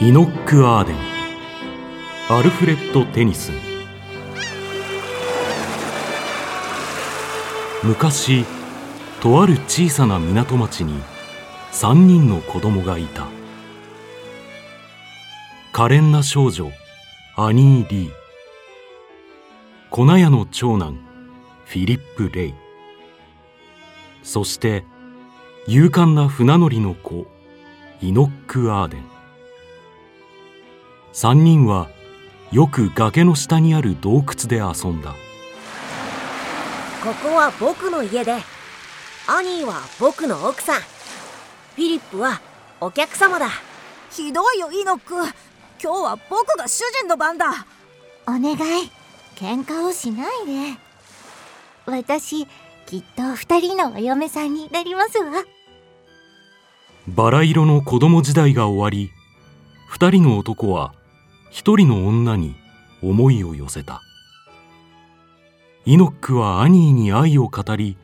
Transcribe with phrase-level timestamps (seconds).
[0.00, 0.96] イノック・アーデン。
[2.30, 3.50] アルフレッド・テニス。
[7.82, 8.44] 昔
[9.20, 11.02] とある小さな港町に
[11.72, 13.26] 3人の子供がいた。
[15.72, 16.70] 可憐な少女
[17.34, 18.10] アニー・リー。
[19.90, 20.96] 粉屋の長男
[21.64, 22.54] フィリップ・レイ。
[24.22, 24.84] そして
[25.66, 27.26] 勇敢な船乗りの子
[28.00, 29.17] イノック・アーデン。
[31.20, 31.90] 3人は
[32.52, 35.16] よく崖の下にある洞窟で遊んだ。
[37.02, 38.34] ここは僕の家で
[39.26, 40.80] アニーは僕の奥さん。
[40.80, 42.40] フィリップは
[42.80, 43.48] お客様だ。
[44.12, 45.14] ひどいよイノック。
[45.82, 47.66] 今日は僕が主人の番だ。
[48.28, 48.88] お願い。
[49.34, 50.78] 喧嘩をしないで。
[51.86, 52.46] 私
[52.86, 55.42] きっと二人のお嫁さんになりますわ。
[57.08, 59.10] バラ色の子供時代が終わり
[59.88, 60.94] 二人の男は
[61.50, 62.54] 一人の女に
[63.02, 64.02] 思いを寄せた。
[65.84, 67.96] イノックはアニーに愛を語り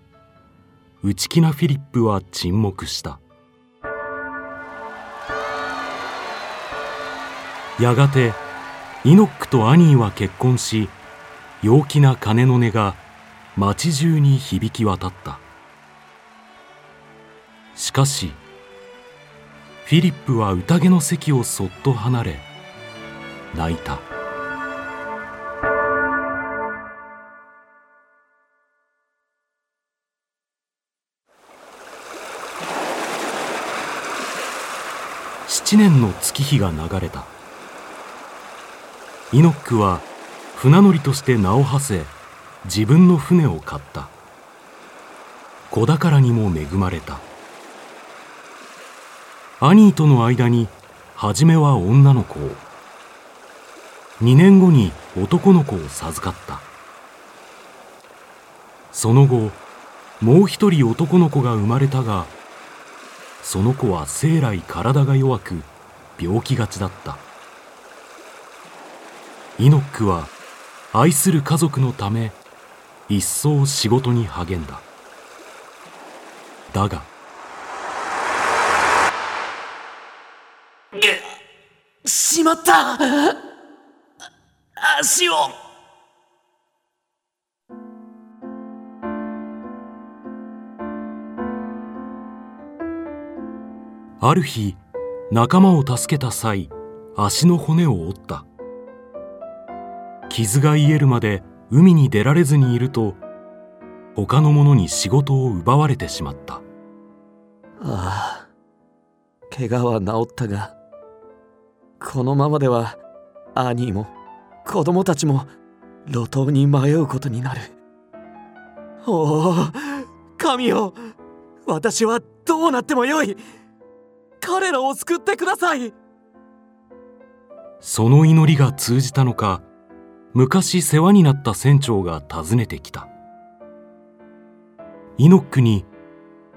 [1.02, 3.20] 内気なフィリップは沈黙した。
[7.78, 8.32] やがて
[9.04, 10.88] イノックとアニーは結婚し
[11.62, 12.94] 陽気な鐘の音が
[13.56, 15.38] 町中に響き渡った。
[17.74, 18.32] しかし
[19.84, 22.53] フィリップは宴の席をそっと離れ
[23.56, 23.98] 泣いた。
[35.46, 37.24] 7年の月日が流れた。
[39.32, 40.00] イノックは
[40.56, 42.04] 船乗りとして名を馳せ
[42.64, 44.08] 自分の船を買った。
[45.70, 47.20] 子宝にも恵まれた。
[49.60, 50.68] アニーとの間に
[51.14, 52.63] 初めは女の子を。
[54.22, 56.60] 2年後に男の子を授かった。
[58.92, 59.50] その後
[60.20, 62.26] もう一人男の子が生まれたが
[63.42, 65.62] その子は生来体が弱く
[66.18, 67.18] 病気がちだった。
[69.58, 70.28] イノックは
[70.92, 72.32] 愛する家族のため
[73.08, 74.80] 一層仕事に励んだ。
[76.72, 77.02] だが
[82.04, 83.53] しまった！
[84.86, 85.32] 足を
[94.20, 94.76] ある日
[95.30, 96.68] 仲間を助けた際
[97.16, 98.44] 足の骨を折った。
[100.28, 103.14] 傷が癒えるまで海に出られずにいると
[104.14, 106.60] 他の者に仕事を奪われてしまった。
[107.80, 108.48] ああ
[109.50, 110.76] 怪我は治ったが
[111.98, 112.98] このままでは
[113.54, 114.06] アニーも
[114.66, 115.46] 子供たちも
[116.06, 117.60] 路頭に迷うことになる。
[119.06, 119.54] おお
[120.38, 120.94] 神よ
[121.66, 123.36] 私はどうなってもよい。
[124.40, 125.92] 彼らを救ってください。
[127.80, 129.62] その祈りが通じたのか
[130.32, 133.08] 昔世話になった船長が訪ねてきた。
[135.16, 135.84] イノックに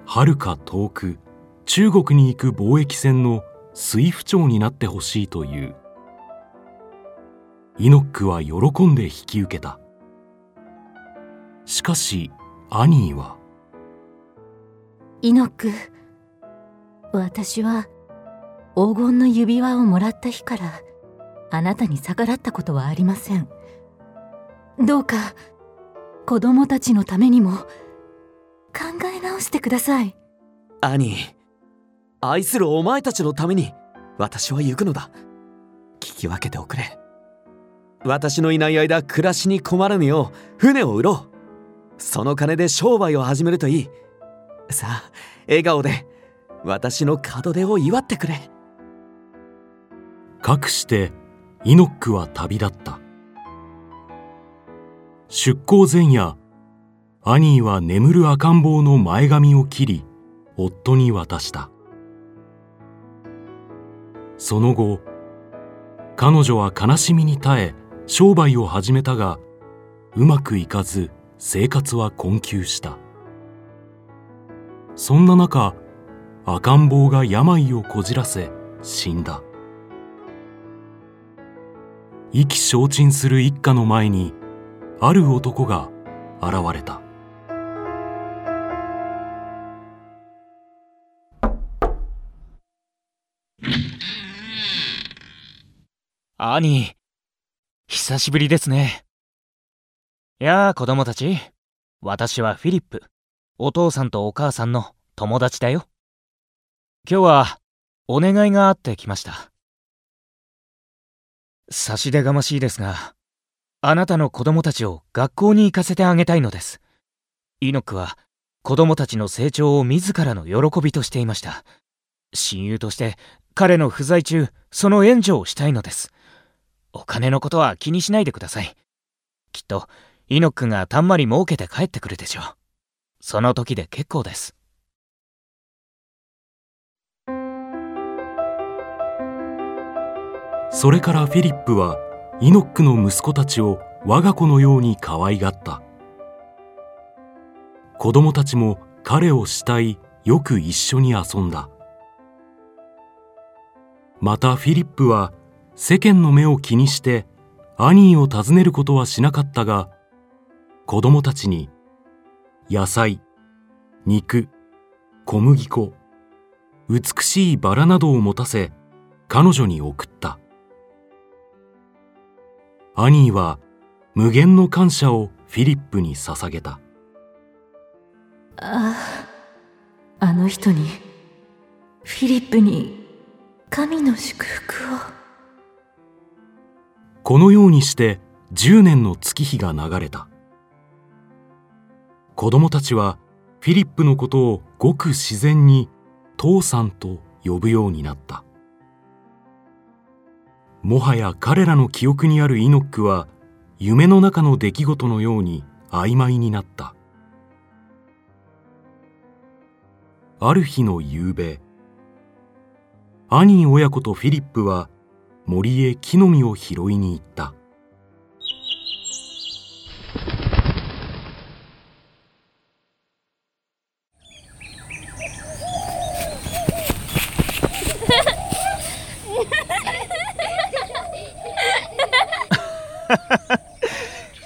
[0.06, 1.20] はるか遠く
[1.66, 3.44] 中国に行く貿易船の
[3.74, 5.76] 水夫長になってほしいという。
[7.80, 9.80] イノックは喜んで引き受けた。
[11.66, 12.32] しかし
[12.72, 13.38] アニーは。
[15.22, 15.72] イノック
[17.14, 17.88] 私は
[18.76, 20.82] 黄金の指輪をもらった日から
[21.52, 23.48] あなたに逆らったことはありません。
[24.84, 25.36] どうか
[26.26, 27.68] 子供たちのためにも考
[29.06, 30.16] え直してください。
[30.82, 31.16] 兄
[32.22, 33.72] 愛するお前たちのために
[34.18, 35.12] 私は行くのだ。
[36.00, 36.98] 聞き分けておくれ
[38.08, 40.32] 私のいない間暮らしに困らぬよ。
[40.34, 42.02] う船を売ろう。
[42.02, 43.90] その金で商売を始めるといい。
[44.70, 45.12] さあ
[45.48, 46.06] 笑顔で
[46.64, 48.50] 私の門出を祝ってくれ。
[50.42, 51.12] かくして
[51.64, 53.00] イノックは旅立った。
[55.30, 56.36] 出港前夜
[57.24, 60.06] アニーは眠る赤ん坊の前髪を切り
[60.56, 61.70] 夫に渡した。
[64.38, 65.02] その後
[66.16, 69.38] 彼女は悲しみに耐え商売を始めたが
[70.16, 72.98] うまくいかず生活は困窮した。
[74.96, 75.76] そんな中
[76.46, 78.50] 赤ん坊が病をこじらせ
[78.82, 79.44] 死んだ。
[82.32, 84.34] 意気消沈する一家の前に
[85.02, 85.90] ある男が
[86.42, 87.02] 現れた。
[96.38, 96.97] 兄、
[97.90, 99.06] 久しぶりですね。
[100.40, 101.40] やあ、子供たち。
[102.02, 103.02] 私はフィリップ。
[103.58, 105.86] お父さんとお母さんの友達だよ。
[107.10, 107.60] 今日は、
[108.10, 109.52] お願いがあってきました。
[111.70, 113.16] 差し出がましいですが、
[113.80, 116.82] あなたの子供たちを学校に行かせてあげたいのです。
[117.62, 118.18] イノックは、
[118.64, 121.64] 子供たちの成長を自らの喜びとしていました。
[122.34, 123.16] 親友として
[123.54, 126.12] 彼の不在中その援助をしたいのです
[127.00, 128.76] お金のことは気にしないでください。
[129.52, 129.88] きっと
[130.30, 132.44] イノックがたんまり儲けて帰ってくるでしょう。
[133.22, 134.56] その時で結構です。
[140.70, 141.98] それからフィリップは
[142.42, 145.82] イノックの息子たちを我が子のように可愛がった。
[147.98, 151.70] 子供たちも彼を慕いよく一緒に遊んだ。
[154.20, 155.32] またフィリップは
[155.80, 157.28] 世間の目を気にして
[157.78, 159.92] アニーを訪ねることはしなかったが
[160.88, 161.70] 子供たちに
[162.68, 163.22] 野菜
[164.04, 164.50] 肉
[165.26, 165.94] 小麦粉
[166.90, 168.72] 美しいバラなどを持たせ
[169.28, 170.40] 彼女に送った。
[172.96, 173.60] アニーは
[174.16, 176.80] 無限の感謝をフィリップに捧げた。
[178.56, 178.96] あ
[180.20, 180.88] ああの人に
[182.04, 183.06] フィリップに
[183.70, 184.74] 神の祝福
[185.14, 185.17] を。
[187.28, 188.22] このようにして
[188.54, 190.30] 10年の月日が流れた。
[192.38, 193.20] 子供たちは
[193.60, 195.90] フィリップのことをごく自然に
[196.38, 198.46] 父さんと呼ぶようになった。
[200.84, 203.28] もはや彼らの記憶にあるイノックは
[203.78, 206.96] 夢の中の出来事のように曖昧になった。
[210.40, 211.60] ある日の夕べ
[213.28, 214.90] アニー親子とフィリップは
[215.48, 217.54] 森へ木の実を拾いに行った。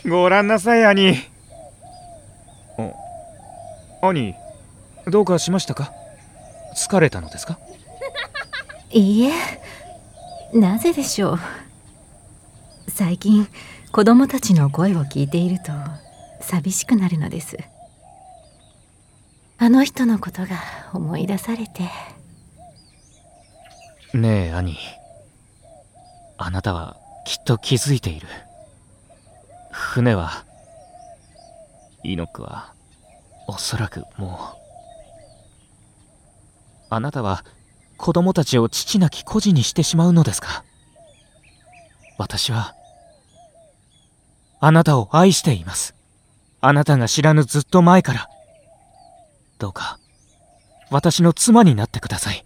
[0.07, 1.15] ごらんなさい兄。
[4.03, 4.35] 兄
[5.07, 5.91] どうかしましたか？
[6.77, 7.57] 疲れたのですか？
[8.91, 9.31] いいえ
[10.53, 11.39] なぜでしょう？
[12.89, 13.47] 最近
[13.91, 15.71] 子供たちの声を聞いていると
[16.41, 17.57] 寂しくなるのです。
[19.57, 20.57] あの人のことが
[20.93, 21.83] 思い出されて。
[24.13, 24.77] ねえ兄
[26.37, 28.27] あなたはきっと気づいている。
[29.71, 30.43] 船は
[32.03, 32.73] イノクは
[33.47, 34.57] おそらくもう。
[36.89, 37.45] あなたは
[38.01, 40.63] 子供たちを父なき孤児にしてしまうのですか？
[42.17, 42.73] 私は
[44.59, 45.93] あなたを愛しています。
[46.61, 48.27] あなたが知らぬずっと前から。
[49.59, 49.99] どうか
[50.89, 52.43] 私の妻になってください。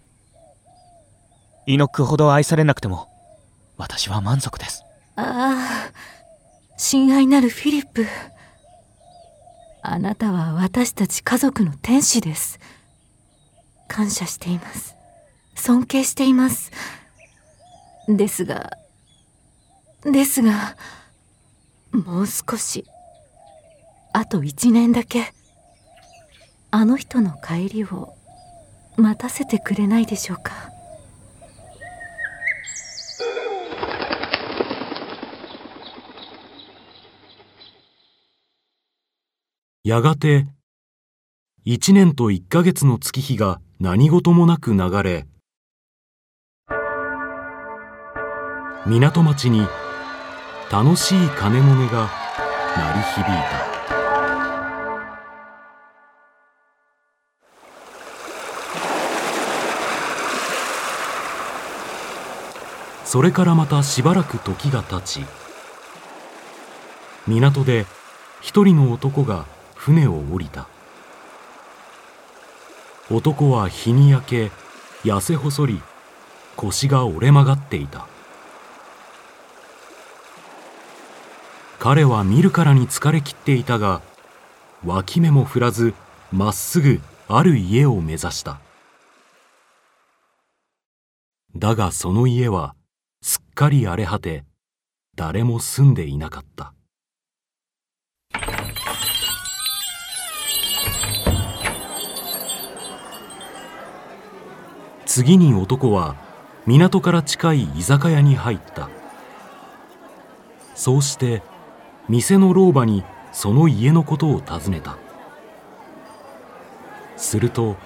[1.66, 3.08] イノックほど愛されなくても
[3.78, 4.84] 私は満足です。
[5.16, 5.92] ああ
[6.76, 8.06] 親愛なるフィリップ。
[9.82, 12.60] あなたは私たち家族の天使です。
[13.88, 14.94] 感謝しています。
[15.56, 16.70] 尊敬しています。
[18.08, 18.70] ですが
[20.02, 20.76] ですが
[21.90, 22.84] もう少し
[24.12, 25.32] あと一年だけ
[26.70, 28.14] あの人の帰りを
[28.96, 30.70] 待たせてくれないでしょうか。
[39.84, 40.46] やがて
[41.64, 45.26] 一年と一ヶ月の月日が何事もなく流れ
[48.88, 49.66] 港町に
[50.70, 52.08] 楽しい鐘の音が
[52.76, 53.66] 鳴り響いた。
[63.04, 65.26] それからまたしばらく時が経ち
[67.26, 67.86] 港で
[68.40, 70.68] 一人の男が船を降りた。
[73.10, 74.50] 男は日に焼け
[75.02, 75.82] 痩せ細り
[76.54, 78.06] 腰が折れ曲がっていた。
[81.88, 84.02] 彼は見るからに疲れきっていたが
[84.84, 85.94] 脇目も振らず
[86.32, 88.58] まっすぐある家を目指した。
[91.54, 92.74] だがその家は
[93.22, 94.44] すっかり荒れ果て
[95.14, 96.74] 誰も住んでいなかった。
[105.04, 106.16] 次に男は
[106.66, 108.90] 港から近い居酒屋に入った。
[110.74, 111.42] そうして
[112.08, 114.96] 店の老婆にその家のことを尋ねた。
[117.16, 117.76] すると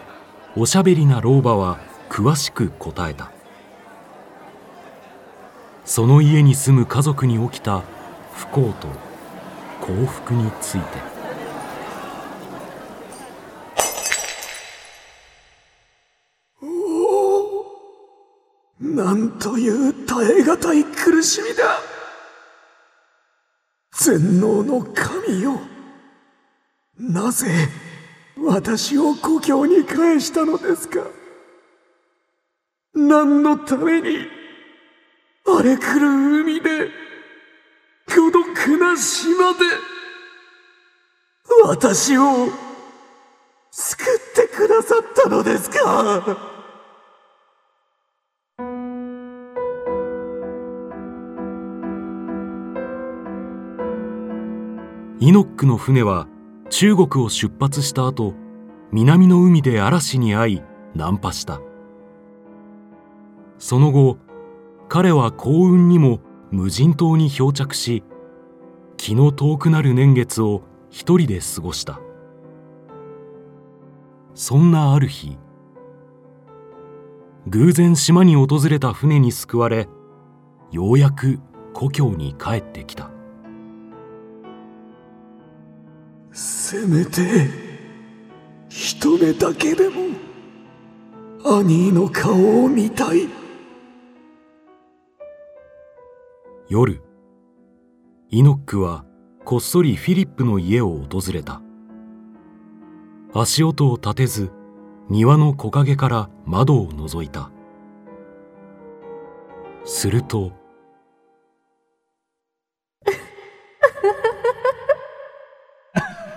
[0.57, 1.79] おしゃべりな老婆は
[2.11, 3.31] 詳しく答えた。
[5.85, 7.83] その家に住む家族に起きた
[8.35, 8.89] 不幸と
[9.81, 11.11] 幸福について。
[18.81, 21.90] なんという耐え難い苦しみだ。
[24.19, 25.61] 全能の神よ。
[26.99, 27.47] なぜ
[28.37, 31.01] 私を故郷に返したのですか？
[32.93, 34.27] 何のために
[35.47, 36.89] 荒れ狂う海で
[38.09, 38.47] 孤独
[38.79, 39.61] な島で
[41.65, 42.49] 私を
[43.71, 46.60] 救ってくださったのですか？
[55.23, 56.27] イノックの船は
[56.71, 58.33] 中国を出発した後
[58.91, 60.63] 南の海で嵐に遭い
[60.95, 61.61] 難破した。
[63.59, 64.17] その後
[64.89, 68.03] 彼は幸運にも無人島に漂着し
[68.97, 72.01] 気の遠くなる年月を一人で過ごした。
[74.35, 75.37] そんなある日
[77.47, 79.87] 偶然島に訪れた船に救われ
[80.71, 81.41] ようやく
[81.75, 83.10] 故郷に帰ってきた。
[86.33, 87.49] せめて
[88.69, 89.97] 一目だけでも
[91.45, 93.29] アニーの顔を見たい。
[96.69, 97.03] 夜
[98.29, 99.05] イノックは
[99.45, 101.61] こっそりフィリップの家を訪れた。
[103.35, 104.51] 足音を立てず
[105.09, 107.51] 庭の木陰から窓を覗いた。
[109.85, 110.53] すると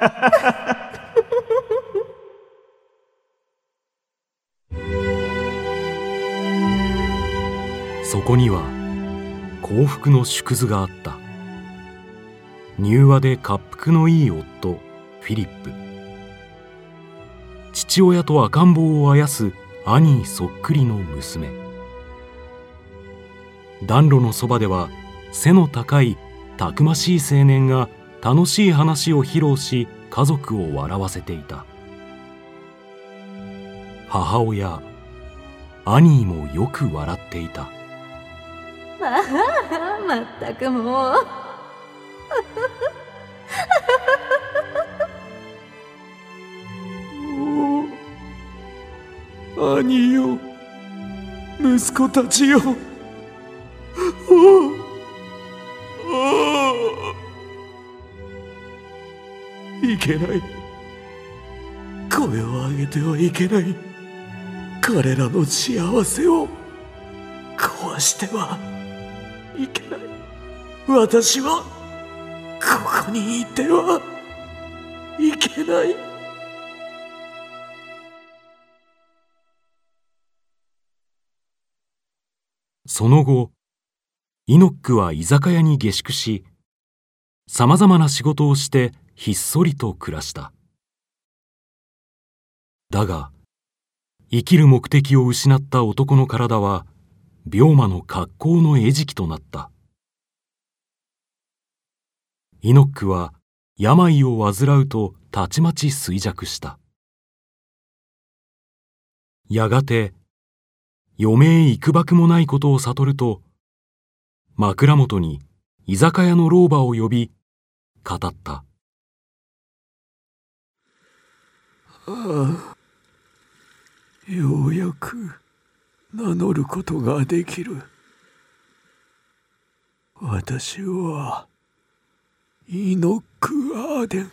[8.03, 8.63] そこには
[9.61, 11.13] 幸福の縮図があった。
[12.79, 14.79] 柔和で滑腹のいい夫
[15.21, 15.71] フィリップ。
[17.71, 19.51] 父親と赤ん坊をあやす
[19.85, 21.51] 兄そっくりの娘。
[23.85, 24.89] 暖炉のそばでは
[25.31, 26.17] 背の高い
[26.57, 27.89] たくましい青年が
[28.23, 31.65] 楽しい話を披露し家族を笑わせていた。
[34.07, 34.81] 母親
[35.83, 37.63] アニーもよく笑っていた。
[37.63, 37.67] あ
[39.01, 41.15] あまったくも
[49.57, 50.37] う 兄よ
[51.59, 52.61] 息子たちよ
[60.03, 60.41] けない。
[62.11, 63.75] 声を上げてはいけない。
[64.81, 66.47] 彼らの幸せを
[67.57, 68.57] 壊しては
[69.57, 69.99] いけない。
[70.87, 71.63] 私は
[72.61, 74.01] ここにいては
[75.17, 75.95] いけない。
[82.85, 83.51] その後
[84.47, 86.43] イノックは居酒屋に下宿し
[87.47, 90.51] さまざまな仕事をしてひっそりと暮らした。
[92.89, 93.31] だが
[94.31, 96.85] 生きる目的を失った男の体は
[97.51, 99.69] 病魔の格好の餌食となった。
[102.61, 103.33] イノックは
[103.77, 106.79] 病を患うとたちまち衰弱した。
[109.49, 110.13] やがて
[111.19, 113.41] 余命幾ばくもないことを悟ると
[114.55, 115.41] 枕元に
[115.85, 117.31] 居酒屋の老婆を呼び
[118.05, 118.63] 語った。
[122.05, 122.75] ああ
[124.31, 125.29] ようやく
[126.13, 127.81] 名乗ることができる。
[130.15, 131.47] 私は
[132.69, 134.31] イノック・アーデン。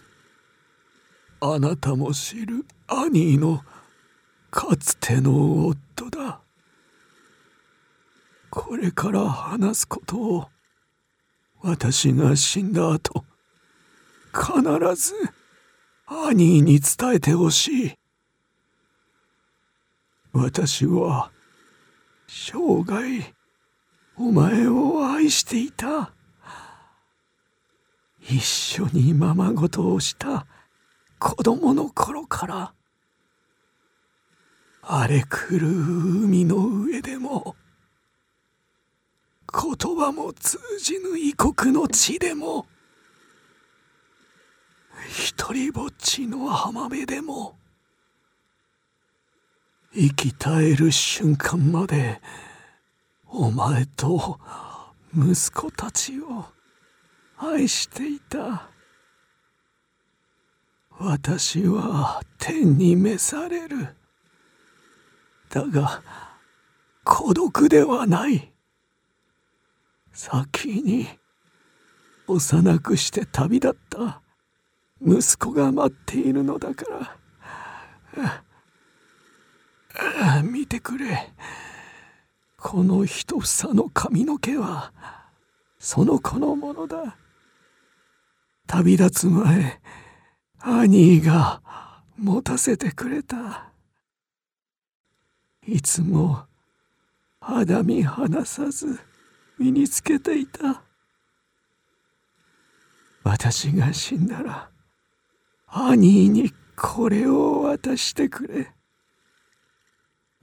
[1.40, 3.64] あなたも知るアニーの
[4.52, 6.42] かつての夫だ。
[8.50, 10.48] これから話すことを
[11.62, 13.24] 私が死んだ後
[14.32, 15.14] 必ず
[16.06, 17.92] アニーに伝えてほしい。
[20.32, 21.30] 私は
[22.26, 23.34] 生涯
[24.16, 26.12] お前を愛していた。
[28.20, 30.46] 一緒にままごとをした
[31.18, 32.72] 子供の頃から
[34.82, 37.56] 荒れ狂う海の上でも
[39.52, 42.66] 言葉も通じぬ異国の地でも
[45.08, 47.56] 一りぼっちの浜辺でも
[49.92, 52.20] 生き絶える瞬間まで
[53.26, 54.38] お前と
[55.14, 56.44] 息子たちを
[57.36, 58.68] 愛していた。
[60.98, 63.96] 私は天に召される。
[65.48, 66.02] だが
[67.02, 68.49] 孤独ではない。
[70.20, 71.08] 先に
[72.26, 74.20] 幼くして旅立った
[75.00, 76.84] 息子が待っているのだか
[78.14, 78.44] ら。
[80.42, 81.32] 見てくれ。
[82.58, 84.92] この一房の髪の毛は
[85.78, 87.16] その子のものだ。
[88.66, 89.80] 旅立つ前
[90.58, 91.62] 兄が
[92.18, 93.72] 持たせてくれた。
[95.66, 96.44] いつも
[97.40, 99.00] 肌身離さず
[99.60, 100.82] 身につけていた。
[103.22, 104.70] 私が死んだら
[105.68, 108.72] 兄にこれを渡してくれ。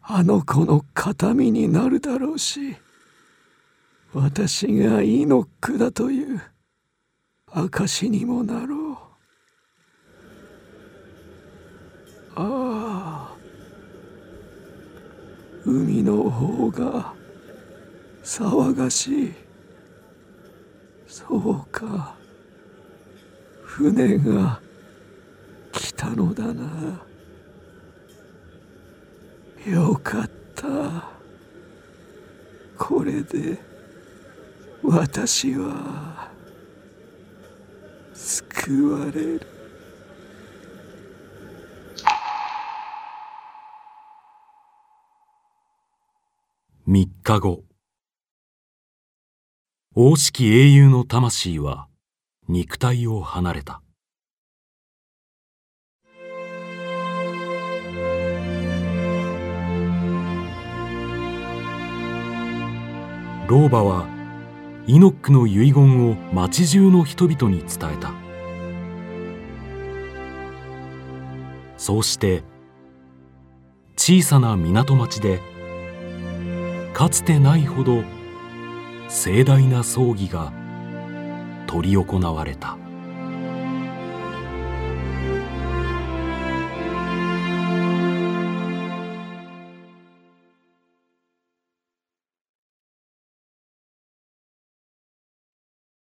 [0.03, 2.77] あの子の形見になるだろうし
[4.13, 6.41] 私がイノックだという
[7.51, 8.97] 証にもなろう。
[12.35, 13.35] ああ
[15.65, 17.16] 海の方が
[18.27, 19.33] 騒がしい。
[21.07, 22.13] そうか。
[23.63, 24.59] 船が
[25.71, 27.01] 来たのだな。
[29.65, 31.09] よかった。
[32.77, 33.57] これで
[34.83, 36.29] 私は
[38.13, 39.41] 救われる。
[46.85, 47.66] 3日後。
[49.99, 51.87] 王式英雄の魂は
[52.47, 53.81] 肉体を離れた。
[63.47, 64.05] 老婆は
[64.85, 68.13] イノックの遺言を町中の人々に伝えた。
[71.75, 72.43] そうして
[73.95, 75.39] 小さな港町で
[76.93, 78.03] かつてないほど
[79.09, 80.51] 盛大な葬儀が
[81.69, 82.77] 執り行われた。